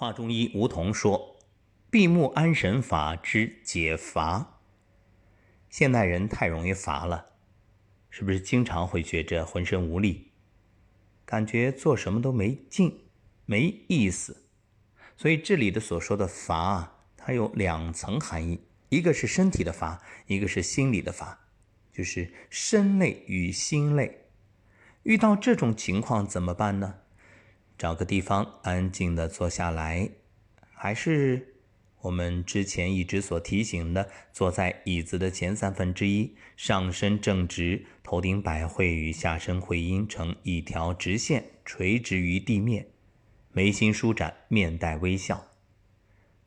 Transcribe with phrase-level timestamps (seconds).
[0.00, 1.40] 华中医吴桐说
[1.90, 4.60] ：“闭目安神法之解乏。
[5.68, 7.30] 现代人太容易乏了，
[8.08, 10.30] 是不是经常会觉着浑身无力，
[11.24, 13.08] 感觉做什么都没劲、
[13.44, 14.44] 没意思？
[15.16, 18.60] 所以这里的所说的乏啊，它有两层含义：
[18.90, 21.40] 一个是身体的乏，一个是心理的乏，
[21.92, 24.28] 就是身累与心累。
[25.02, 27.00] 遇到这种情况怎么办呢？”
[27.78, 30.10] 找个地方安静的坐下来，
[30.74, 31.54] 还是
[32.00, 42.88] 我们之前一直所提醒的，坐在椅子的前三分之一，上身正直，头顶百会与下身会阴成一条直线，垂直于地面，
[43.52, 45.46] 眉心舒展，面带微笑。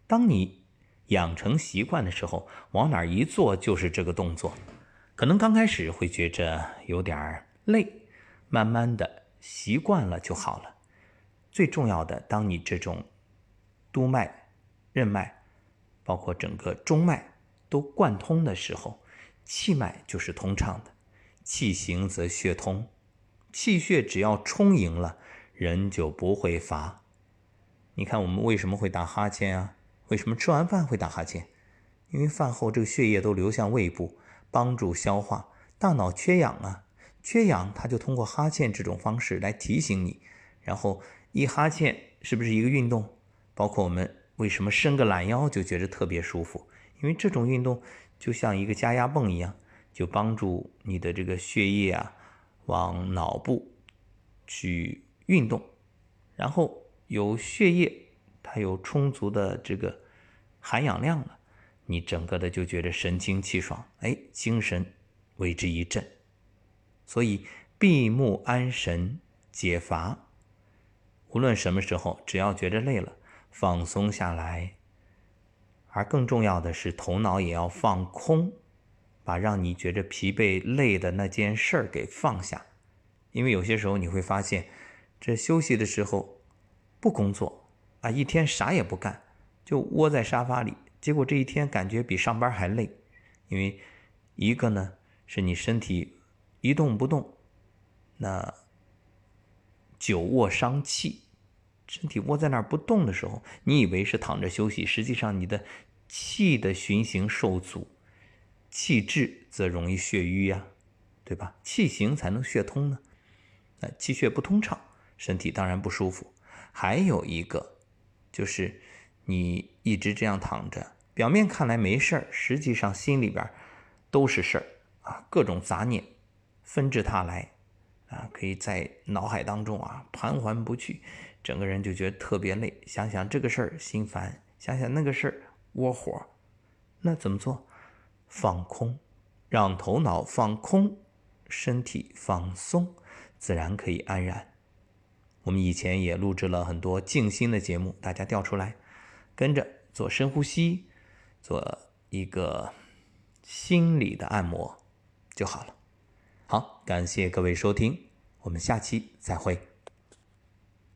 [0.08, 0.66] 当你
[1.08, 4.54] 养成习惯的时候，往哪一坐就是这个动作。
[5.16, 8.02] 可能刚开始会觉着有点累，
[8.50, 10.76] 慢慢的习惯了就好了。
[11.52, 13.04] 最重要的，当你这种
[13.92, 14.48] 督脉、
[14.94, 15.44] 任脉，
[16.06, 17.34] 包括整个中脉
[17.68, 19.04] 都贯通的时候，
[19.44, 20.92] 气脉就是通畅的。
[21.44, 22.88] 气行则血通，
[23.52, 25.18] 气血只要充盈了，
[25.54, 27.02] 人就不会乏。
[27.96, 29.76] 你看我们为什么会打哈欠啊？
[30.08, 31.48] 为什么吃完饭会打哈欠？
[32.12, 34.18] 因为饭后这个血液都流向胃部，
[34.50, 35.50] 帮助消化。
[35.78, 36.86] 大脑缺氧啊，
[37.22, 40.22] 缺氧，它就通过哈欠这种方式来提醒你，
[40.62, 41.02] 然后。
[41.32, 43.18] 一哈欠是不是一个运动？
[43.54, 46.68] 包括我们为什么伸个懒腰就觉得特别舒服？
[47.02, 47.82] 因为这种运动
[48.20, 49.56] 就像一个加压泵一样，
[49.94, 52.14] 就帮助你的这个血液啊
[52.66, 53.72] 往脑部
[54.46, 55.62] 去运动，
[56.36, 57.92] 然后有血液，
[58.44, 60.00] 它有充足的这个
[60.60, 61.40] 含氧量了，
[61.86, 64.86] 你整个的就觉得神清气爽，哎，精神
[65.38, 66.06] 为之一振。
[67.06, 67.46] 所以
[67.78, 69.20] 闭目安神
[69.52, 70.28] 解乏。
[71.34, 73.16] 无论什么时候，只要觉得累了，
[73.50, 74.74] 放松下来。
[75.88, 78.52] 而更重要的是，头脑也要放空，
[79.24, 82.66] 把让你觉着疲惫、累的那件事儿给放下。
[83.32, 84.68] 因为有些时候你会发现，
[85.22, 86.42] 这休息的时候
[87.00, 87.70] 不工作
[88.02, 89.24] 啊，一天啥也不干，
[89.64, 92.90] 就窝在沙发里，结果这一天感觉比上班还累。
[93.48, 93.80] 因为
[94.36, 96.18] 一个呢，是你身体
[96.60, 97.38] 一动不动，
[98.18, 98.54] 那。
[100.00, 101.21] 久卧伤气，
[101.92, 105.66] 身体窝在那儿不动的时候，你以为是躺着休息，实际上你的
[106.08, 107.86] 气的循行受阻，
[108.70, 110.68] 气滞则容易血瘀呀，
[111.26, 111.58] 对吧？
[111.64, 113.00] 气行才能血通呢，
[113.82, 114.80] 那气血不通畅，
[115.18, 116.34] 身体当然不舒服。
[116.72, 117.76] 还有一个
[118.32, 118.80] 就是
[119.26, 123.46] 你一直这样躺着，表面看来没事儿，实际上心里边
[124.10, 124.66] 都是事儿
[125.02, 126.06] 啊，各种杂念
[126.64, 127.52] 纷至沓来。
[128.12, 131.02] 啊，可以在脑海当中啊盘桓不去，
[131.42, 132.82] 整个人就觉得特别累。
[132.86, 135.42] 想想这个事儿心烦，想想那个事儿
[135.74, 136.28] 窝火，
[137.00, 137.66] 那怎么做？
[138.28, 139.00] 放空，
[139.50, 140.98] 让头脑放空，
[141.50, 142.96] 身体放松，
[143.38, 144.54] 自然可以安然。
[145.44, 148.76] 我们以前也录制了很多静心的节目，大家调出来，
[149.36, 150.86] 跟着做深呼吸，
[151.42, 151.80] 做
[152.10, 152.72] 一个
[153.42, 154.78] 心理的按摩
[155.34, 155.76] 就好了。
[156.52, 157.98] 好，感谢各位收听，
[158.42, 159.71] 我们下期再会。